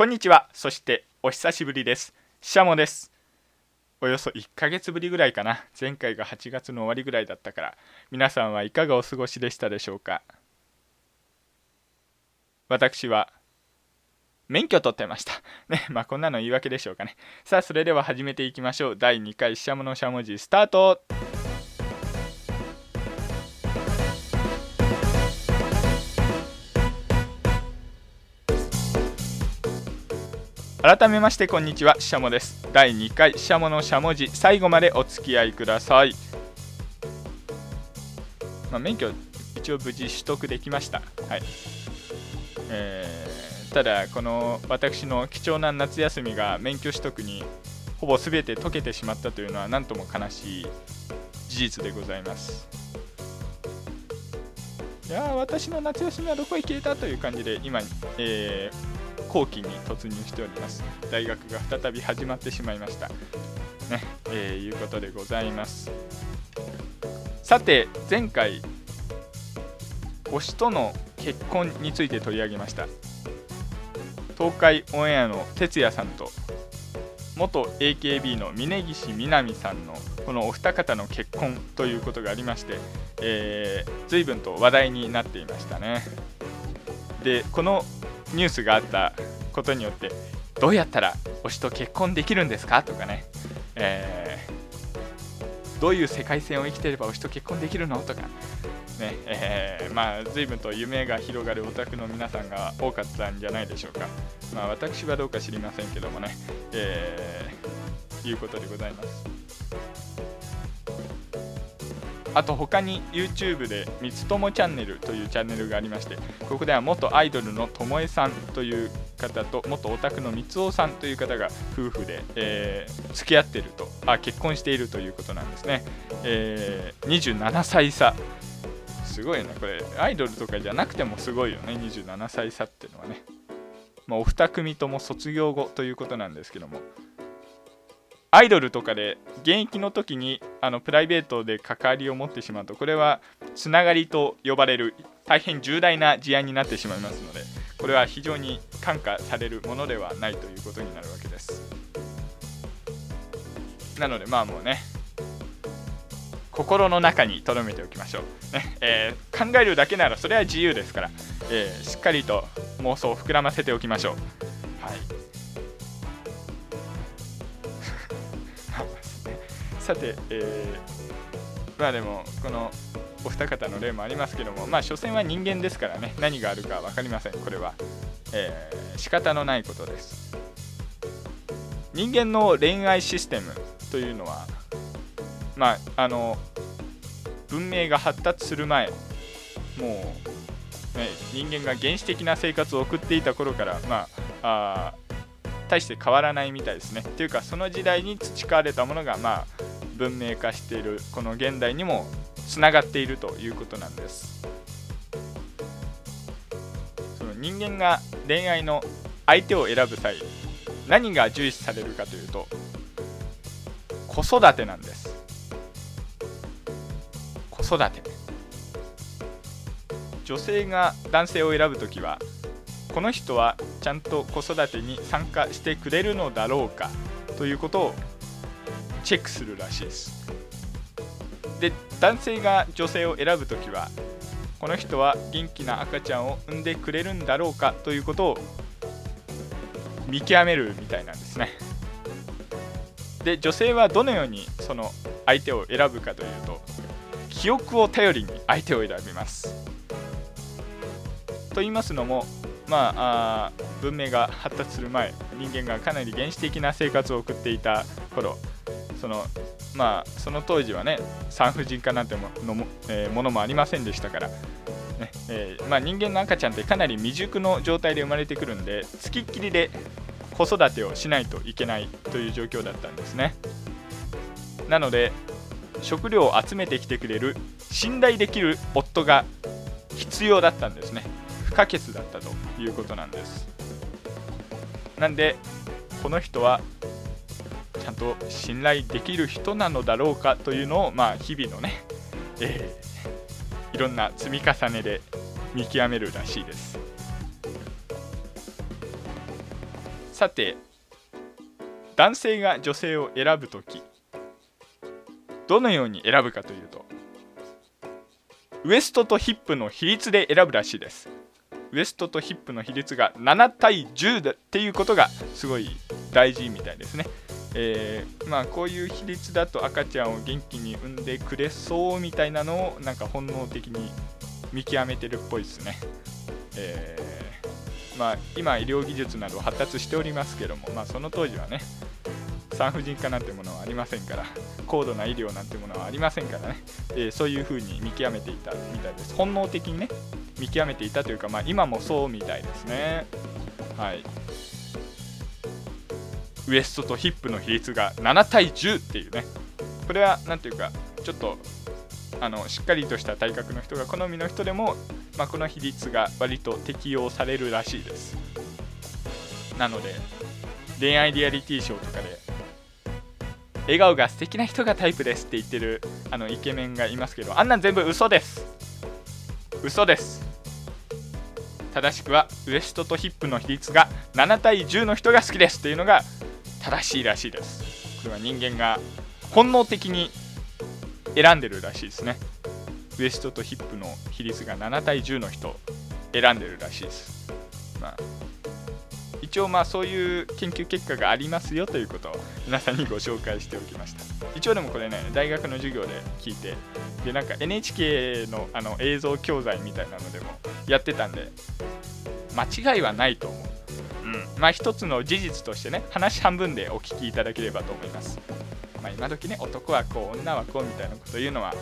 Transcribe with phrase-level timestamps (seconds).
[0.00, 0.48] こんにちは。
[0.54, 2.14] そしてお久しぶりです。
[2.40, 3.12] シャモです。
[4.00, 5.62] およそ1ヶ月ぶりぐらいかな。
[5.78, 7.76] 前回が8月の終わりぐらいだったから。
[8.10, 10.22] 皆さんはいかがお過ごしでしたでしょうか？
[12.70, 13.30] 私は
[14.48, 15.34] 免許取ってました。
[15.68, 17.14] ね、まあこんなの言い訳でしょうかね。
[17.44, 18.96] さあ、それでは始めていきましょう。
[18.96, 21.02] 第2回しゃものしゃもじスタート。
[30.82, 32.66] 改めましてこんにちは、しゃもです。
[32.72, 36.14] 第2回しゃものしゃもじ最後までお付き合いください。
[38.70, 39.10] まあ、免許
[39.56, 41.02] 一応無事取得できました。
[41.28, 41.42] はい。
[42.70, 43.30] えー
[43.70, 47.44] ただこの私の貴重な夏休みが免許取得に
[47.98, 50.66] ほぼ全て解けてしまったというのは何とも悲しい
[51.48, 52.68] 事実でございます
[55.08, 57.80] いや私の夏休みはどこへ消えたという感じで今、
[58.18, 58.99] えー、
[59.32, 60.82] 後期に突入しております。
[61.10, 63.08] 大学が再び始まってしまいました。
[63.08, 63.14] ね
[64.30, 65.90] えー、いうことでございます。
[67.42, 68.60] さて前回
[70.24, 72.86] 推しとの結婚について取り上げました。
[74.36, 76.30] 東海オンエアの哲也さんと
[77.36, 79.94] 元 AKB の峯岸みなみさんの
[80.26, 82.78] このお二方の結婚ということがありまして、
[83.22, 86.02] えー、随分と話題になっていましたね。
[87.22, 87.84] でこの
[88.34, 89.12] ニュースがあった
[89.52, 90.10] ことによって
[90.60, 91.14] どうやったら
[91.44, 92.82] 推しと結婚できるんですか？
[92.82, 93.24] とかね、
[93.74, 97.98] えー、どういう世界線を生きてれば推しと結婚できるの？
[97.98, 98.22] とか。
[99.00, 104.06] ねえー、まあ随分と夢が広がるオタクの皆さんが多かったんじゃないでしょうか。
[104.54, 106.36] まあ私はどうか知りませんけどもね、
[106.72, 109.24] えー、いうことでございます。
[112.34, 116.16] あと他に YouTube で「みつともチャンネル」というチャンネルがありまして
[116.48, 125.84] ここでは元アイドルのともえさんという方と元オタクのみつおさんという方が夫婦で、えー、付き合っているとあ結婚しているということなんですね、
[126.24, 128.14] えー、27歳差。
[129.04, 129.46] すごいね。
[129.58, 131.74] これアイドルとかじゃなくてもすごいよね。
[131.74, 133.22] 27歳差っていうのはね。
[134.06, 136.80] まあ、お二組とも卒業後ということなんですけども。
[138.32, 143.20] アイドルとかで現役の時にあのプライベートで関わりを持ってしまうとこれは
[143.56, 144.94] つながりと呼ばれる
[145.26, 147.40] 大変重大な事案になってしまいますので
[147.78, 151.62] これは非常に感化されるものではないということになるわけです。
[153.98, 154.78] なのでまあもうね
[156.52, 161.10] 心の中に留めておきましょう、ねえー、考えるだけならそれは自由ですから、
[161.50, 162.44] えー、しっかりと
[162.78, 164.14] 妄想を膨らませておきましょう。
[164.84, 165.19] はい。
[169.94, 172.70] さて、えー、まあでもこの
[173.24, 177.32] お二方の例もありますけどもまあ所詮は人間ですからね何があるか分かりません。
[177.32, 177.74] これは、
[178.32, 180.30] えー、仕方のないことです。
[181.92, 183.52] 人間の恋愛システム
[183.90, 184.46] というのは
[185.56, 186.38] まああの
[187.48, 188.94] 文明が発達する前も
[190.94, 194.06] う、ね、人間が原始的な生活を送っていた頃からま
[194.42, 194.94] ああ
[195.68, 197.00] 大して変わらないみたいですね。
[197.00, 199.46] っていうかその時代に培われたものがまあ
[200.00, 202.06] 文明化しているこの現代にも
[202.48, 204.40] つながっているということなんです。
[207.18, 208.82] その人間が恋愛の
[209.26, 210.16] 相手を選ぶ際
[210.88, 212.48] 何が重視されるかというと
[214.08, 215.14] 子育てなんです。
[217.50, 218.02] 子育て。
[220.24, 222.18] 女性が男性を選ぶ時は
[222.94, 226.88] この人はちゃんと子育てに参加してくれるのだろうか
[227.36, 227.94] ということを
[229.00, 230.26] チェックするらしいです
[231.60, 233.88] で男性が女性を選ぶ時は
[234.58, 238.38] この人は元気な赤ちゃんを産んでくれるんだろうかということを
[240.06, 241.50] 見極めるみたいなんですね
[243.24, 244.90] で女性はどのようにその
[245.26, 246.60] 相手を選ぶかというと
[247.28, 249.54] 記憶を頼りに相手を選びます。
[251.50, 252.26] と言いますのも、
[252.68, 258.38] まあ、あ文明が発達する前人間がかなり原始的な生活を送っていた頃
[259.00, 259.24] その
[259.74, 260.98] まあその当時はね
[261.30, 264.34] 産婦人科なんてものも,、えー、ものもありませんでしたから、ね
[265.28, 269.70] えー、まあ、人間の赤ちゃんってかなり未熟の状態で生まれてくるんでつきっきりで
[270.36, 273.34] 子育てをしないといけないという状況だったんですね。
[274.68, 275.12] なので
[275.82, 277.36] 食料を集めてきてくれる
[277.70, 279.24] 信頼できる夫が
[279.96, 281.02] 必要だったんですね。
[281.44, 282.28] 不可欠だったと
[282.60, 283.48] いうことなんです。
[284.98, 285.36] なんで
[286.02, 291.82] この人はゃんと信頼できる人なのだろうかというのをまあ日々のね、
[292.40, 295.00] えー、いろんな積み重ねで
[295.54, 296.78] 見極めるらしいです。
[300.12, 300.56] さて
[301.96, 303.82] 男性が女性を選ぶ時
[305.48, 306.84] どのように選ぶかというと
[308.64, 311.08] ウエストとヒップの比率で選ぶらしいです。
[311.72, 315.70] ウエストとヒップの比率が7対10だっていうことがすごい
[316.12, 317.06] 大事みたいですね。
[317.54, 323.90] えー、まあこういう比率だと赤ちゃんを元気に産んでくれそうみたいなのをなんか本能的に
[324.52, 325.76] 見極めてるっぽいですね、
[326.56, 331.60] えー、まあ、今医療技術など発達しておりますけども、まあ、その当時はね
[332.52, 334.24] 産婦人科なんてものはありませんから
[334.66, 336.56] 高度な医療なんてものはありませんからね、
[336.90, 339.14] えー、そういうふうに見極めていたみたいです。
[339.14, 339.88] 本能的にね
[340.38, 343.06] 見極めていたというか、まあ、今もそうみたいですね。
[343.76, 344.02] はい。
[346.48, 349.24] ウエストとヒップの比率が7対10っていうね。
[349.86, 350.70] これは何ていうか
[351.02, 351.36] ちょっと
[352.20, 354.76] あのしっかりとした体格の人が好みの人でも、
[355.16, 358.16] まあ、この比率が割と適用されるらしいです。
[359.58, 359.94] なので
[360.78, 362.18] 恋愛リアリティショーとかで
[363.62, 368.44] 笑顔が素敵な人がタイプですって言ってるあのイケメンがいますけどあんなん全部嘘です。
[369.62, 370.24] 嘘です。
[371.72, 376.02] 正しくはウエストとヒップの比率が7対10の人が好きですっていうのが
[376.62, 378.02] 正しいらしいです。
[378.02, 378.78] これは人間が
[379.32, 380.10] 本能的に
[381.14, 382.16] 選んでるらしいですね。
[382.98, 385.58] ウエストとヒップの比率が7対10の人
[386.12, 387.32] 選んでるらしいです、
[387.80, 387.96] まあ、
[389.22, 392.16] 一応まあそういう研究結果がありますよということを
[392.46, 394.02] 皆さんにご紹介しておきました。
[394.36, 395.88] 一応でもこれね大学の授業で
[396.20, 396.54] 聞いて
[397.04, 400.26] でなんか NHK のあの映像教材みたいなのでも
[400.66, 401.32] やってたんで
[402.36, 403.49] 間違いはないと思う。
[404.40, 408.18] まあ一つの事実としてね話半分でお聞きいただければと思います、
[408.82, 411.54] まあ、今時ね男はこう女はこうみたいなこと言うのは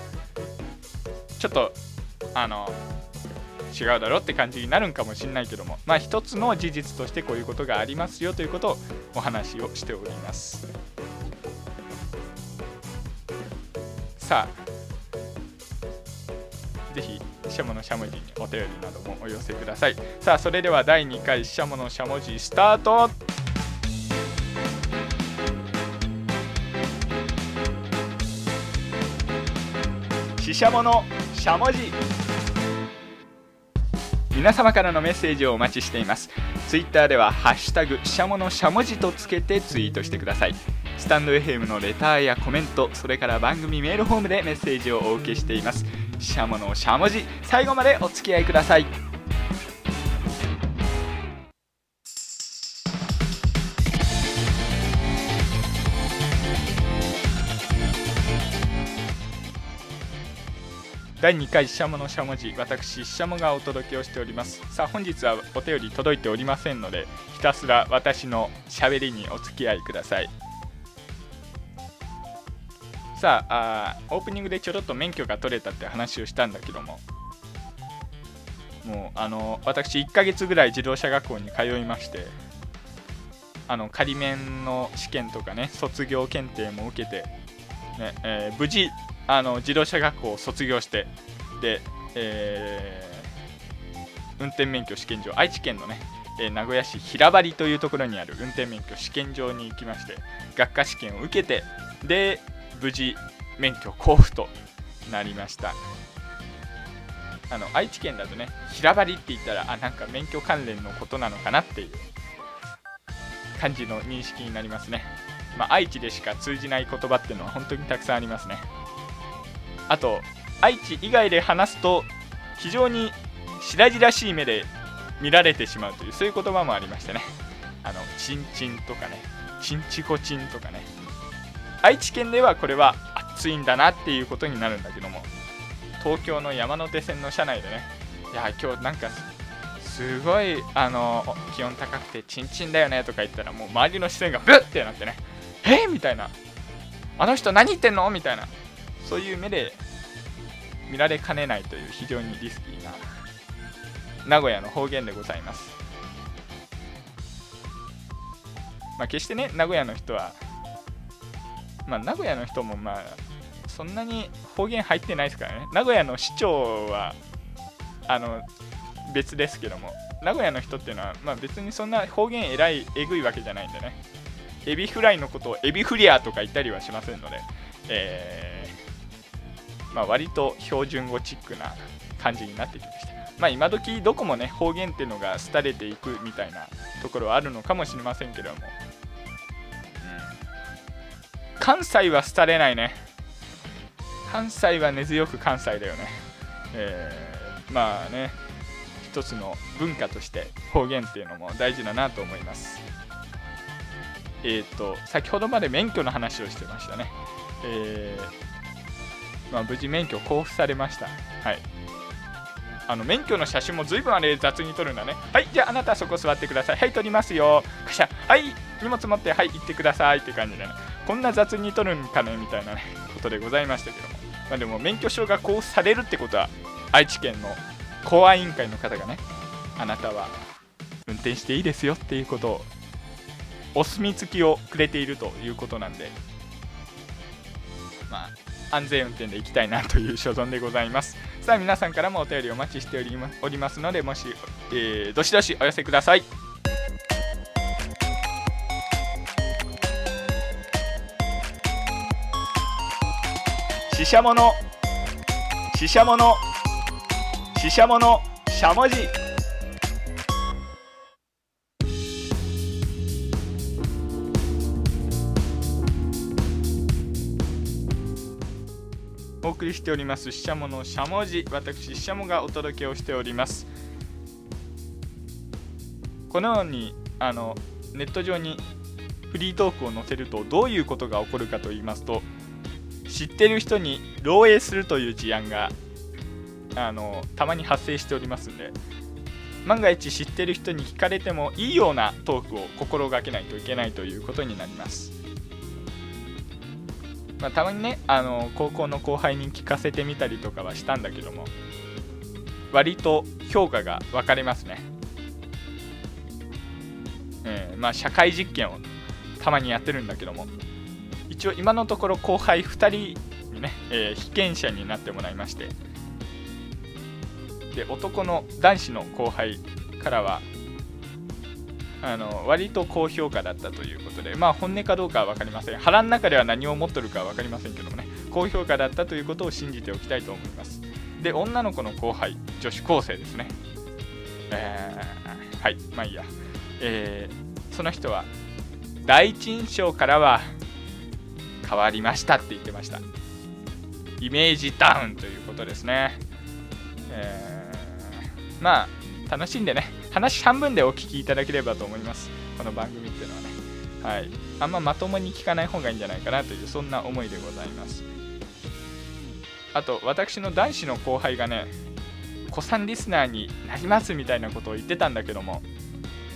[1.39, 1.73] ちょっと
[2.35, 2.71] あの
[3.79, 8.77] 違うだろって感じになるんかもしれないけどもまあ一つの事実としてこういうことがありますよということを
[9.15, 10.67] お話をしております。
[14.19, 14.69] さあ
[16.95, 19.97] ぜひしゃものしゃもじにお便りなどもお寄せください。
[20.21, 23.11] さあそれでは第2回しゃものしゃもじスタート。
[30.43, 31.05] ししゃもの
[31.35, 31.93] しゃもじ
[34.35, 36.31] 皆様からのメッセージをお待ちしています。
[36.69, 40.55] ツイッターでは「ハッシュタグしゃものしゃもじ」とつけてツイートしてください。
[40.97, 45.85] スタンド FM のレターやコメントそれから番組メールフォームでメッセージをお受けしています。
[46.19, 48.87] しゃものしゃもじ最後までお付き合いください。
[61.21, 64.63] 第2回しゃものしゃもじ私しゃもがお届けをしております。
[64.73, 70.29] さあ本日はお便り届いておりませんのでひたすら私のしゃべりにお付き合いください。
[73.21, 76.99] さああオープニングでちょろっと免許が取れたって話をしたんだけども。
[78.89, 82.27] もうあの私1ヶ月ぐらい自動車学校に通いまして
[83.69, 87.23] あの仮免の試験とかね卒業検定も受けて、
[87.99, 88.89] ねえー、無事
[89.27, 91.07] あの自動車学校を卒業して
[91.61, 91.81] で、
[92.15, 96.01] えー、運転免許試験場愛知県のね、
[96.41, 100.17] え、名古屋市平張というところにある運転免許試験場に行きまして
[100.57, 101.63] 学科試験を受けて
[102.05, 102.41] で
[102.81, 103.15] 無事
[103.59, 104.49] 免許交付と
[105.11, 105.75] なりました。
[107.51, 111.91] あの愛知県だとね平張りって言ったらあなんか免許関連のことなのかなっていう
[113.59, 115.03] 感じの認識になりますね、
[115.59, 118.57] まあ、愛知でしか通じない言葉っていうのは本当にたくさんありますね。
[119.89, 120.21] あと
[120.61, 122.05] 愛知以外で話すと
[122.59, 123.11] 非常に
[123.63, 124.65] 白々しい目で
[125.23, 127.21] 見られてしまうというそういう言葉もありましてね。
[127.83, 129.23] あのチンチンとかね
[129.63, 130.98] チンチコチンとかね。
[131.83, 132.95] 愛知県ではこれは
[133.35, 135.23] 暑いんだなっていうことになるんだけども
[136.03, 137.83] 東京の山手線の車内でね
[138.33, 139.09] いや今日なんか
[139.81, 141.25] すごいあの
[141.57, 145.17] 気温高くてチンチンだよねとか言ったらもう周りの視線がブッってなってね
[145.65, 146.31] えー、みたいな。
[147.19, 148.47] あの人何言ってんのみたいな。
[149.05, 149.73] そういう目で
[150.91, 152.93] 見られかねないという非常にリスキーな
[154.27, 155.71] 名古屋の方言でございます。
[158.99, 160.33] まあ決してね名古屋の人は
[161.89, 163.03] まあ、名古屋の人もまあ
[163.67, 165.67] そんなに方言入ってないですからね。
[165.73, 167.15] 名古屋の市長は
[168.07, 168.43] あの
[169.15, 169.91] 別ですけども。
[170.21, 173.95] 名古屋の人っていうのは、まあ、別にそんな方言えらいえぐいわけじゃないんでね。
[174.67, 177.39] エビフライのことをエビフリアとか言ったりはしませんので、
[177.89, 181.73] えー、まあ、割と標準語チックな
[182.21, 183.13] 感じになってきました。
[183.39, 186.67] まあ今時どこもね方言っていうのが廃れていくみたいな
[187.01, 188.57] ところはあるのかもしれませんけども、
[191.61, 192.95] 関西は廃れないね。
[194.33, 196.07] 関西は根強く関西だよね。
[196.75, 198.31] えー、まあね
[199.11, 202.79] 一つの文化として方言っていうのも大事だなと思います。
[204.45, 207.07] えっ、ー、と先ほどまで免許の話をしてましたね。
[207.65, 211.07] えー、まあ、無事免許交付されました。
[211.43, 211.59] はい。
[212.87, 215.15] あの免許の写真も随分あれ雑に撮るんだね。
[215.33, 216.77] はいじゃああなたそこ座ってください。
[216.77, 217.63] はい撮りますよ。
[217.87, 218.09] カシャ。
[218.29, 218.45] はい
[218.83, 220.71] 荷物持ってはい行ってくださいって感じでね。
[221.09, 222.83] こんな雑に撮るんかねみたいな、ね、
[223.15, 224.15] ことでございましたけども、
[224.51, 226.51] まあ、でも免許証が交付されるってことは
[226.93, 227.49] 愛知県の
[228.05, 229.17] 公安委員会の方がね
[229.79, 230.29] あなたは
[231.07, 232.61] 運転していいですよっていうことを
[233.75, 236.11] お墨付きをくれているということなんで
[238.11, 241.17] まあ安全運転で行きたいなという所存でございます。
[241.41, 244.27] さあ皆さんからもお便りお待ちしておりますのでもし、
[244.73, 246.48] えー、どしどしお寄せください。
[253.99, 254.53] ししゃもの。
[255.77, 256.37] ししゃもの。
[257.61, 258.21] ししゃもの。
[258.49, 258.95] しゃもじ。
[269.43, 270.31] お送りしております。
[270.31, 270.85] ししゃもの。
[270.85, 271.45] しゃもじ。
[271.51, 273.67] 私ししゃもがお届けをしております。
[276.29, 277.57] このようにあの
[277.95, 278.57] ネット上に
[279.33, 282.23] フリートークを載せるとどういうことが起こるかと言いますと
[283.19, 285.71] 知ってる人に漏洩するという事案が
[286.77, 288.71] あのたまに発生しておりますんで
[289.67, 295.11] 万が一知ってる人に聞かれてもいいようなトークを心がけないといけないということになります。
[297.41, 301.45] まあ、たまにねあの高校の後輩に聞かせてみたりとかはしたんだけども
[302.73, 304.81] 割と評価が分かれますね、
[307.45, 308.79] えー、まあ社会実験を
[309.41, 310.47] たまにやってるんだけども。
[311.29, 315.69] 一応今のところ後輩2人にね、えー、被験者になってもらいまして。
[317.75, 319.61] で男の男子の後輩
[320.03, 320.41] からは
[322.03, 325.79] あの割と高評価だったということで、まあ、本音かどうかは分かりません。
[325.79, 330.81] 腹の中では何を持っとるかは分かりませんけどもね高評価だったということを信じておきたいと思います。
[331.23, 333.49] で女の子の後輩女子高生ですね。
[334.51, 336.25] えー、はいまあいいや、
[336.81, 338.25] えー、その人は
[339.05, 340.41] 第一印象からは
[341.69, 343.01] 変わりましたって言ってました。
[344.21, 346.19] イメージダウンということですね、
[347.13, 349.93] えー、まあ楽しんでね。
[350.11, 352.31] 話半分でお聞きいただければと思います。
[352.57, 353.49] この番組っていうのはね。
[354.03, 354.31] はい。
[354.61, 358.03] あんままともに聞かない方がいいんじゃないかなというそんな思いでございます。
[359.75, 361.67] あと私の男子の後輩がね
[362.51, 365.63] 子さんリスナーになりますみたいなことを言ってたんだけども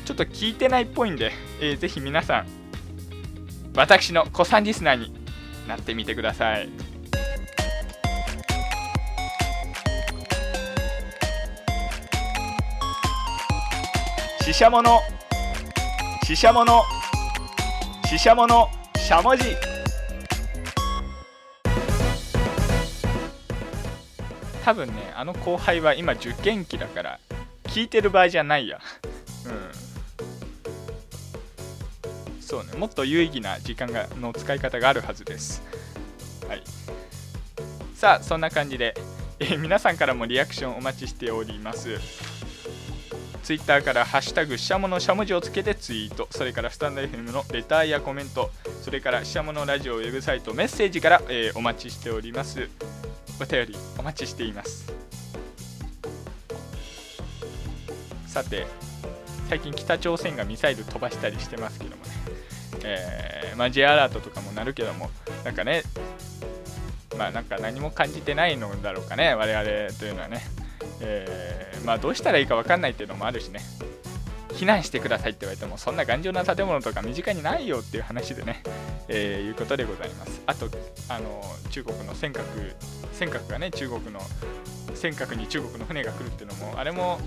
[0.05, 2.47] ちょっと聞いてないっぽいんで、えー、ぜひ皆さん
[3.75, 5.22] 私の子さんリスナーに
[5.67, 6.69] なってみてください。
[14.43, 15.01] ししゃもの。
[16.25, 16.83] ししゃもの。
[18.07, 18.69] ししゃもの。
[18.97, 19.45] しゃもじ。
[24.65, 27.19] 多分ねあの後輩は今受験期だから
[27.65, 28.79] 聞いてる場合じゃないや
[29.47, 29.82] うん。
[32.53, 32.75] そうね。
[32.77, 35.63] もっと有意義な時間がの使い方があるはずです。
[36.47, 36.63] はい。
[37.95, 38.95] さあそんな感じで、
[39.39, 41.99] えー、皆さんからもリアクションお待ちしております。
[43.43, 46.29] ツイッターから「ハッシュタグしゃものしゃもじ」をつけてツイート。
[46.31, 48.51] それからスタンド FM のレターやコメント。
[48.83, 52.69] それからしゃものラジオウェブサイトメッセージから、えー、お待ちしております。
[53.41, 54.93] お便りお待ちしています。
[58.27, 58.67] さて
[59.49, 62.02] 最近北朝鮮がミサイル飛ばしたりしてますけども、
[62.85, 65.11] えー、まあ、J アラートとかもなるけども
[65.45, 65.83] なんかね
[67.17, 70.41] まあなんか何も感じてないのだろうかね我々というのはね。
[71.01, 73.61] えー、まあどうしたらいいか分かんないっていうのもあるしね。
[74.53, 78.63] 避難してくださいって言われてもそんな頑丈な建物とか身近にないよっていう話でね、
[79.09, 80.43] えー、いうことでございます。
[80.47, 80.69] あと
[81.09, 82.45] あの中国の尖閣
[83.13, 84.21] 尖閣がね中国の
[85.03, 87.19] 尖閣に中国の船が来るっていうのもあれも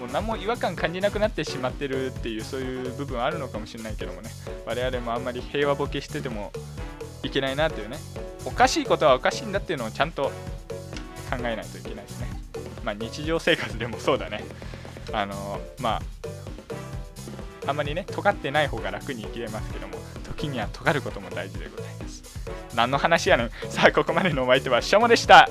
[0.00, 4.30] もう何も違和感感じなくなってしまってるっていうそういう部分あるのかもしれないけどもね。
[4.66, 6.52] 我々もあんまり平和ボケしてても
[7.22, 7.98] いけないなっていうね。
[8.44, 10.24] おかしいことはおかしいんだっていうのをちゃんと
[11.30, 12.28] 考えないといけないですね。
[12.82, 14.44] まあ、日常生活でもそうだね。
[15.12, 16.00] あのま
[17.66, 22.24] ああんまりね尖ってない方が楽に生きれますけども時には尖ることも大事でございます。
[22.74, 23.50] 何の話やねん。
[23.70, 25.48] さあここまでのお相手はしょもでした。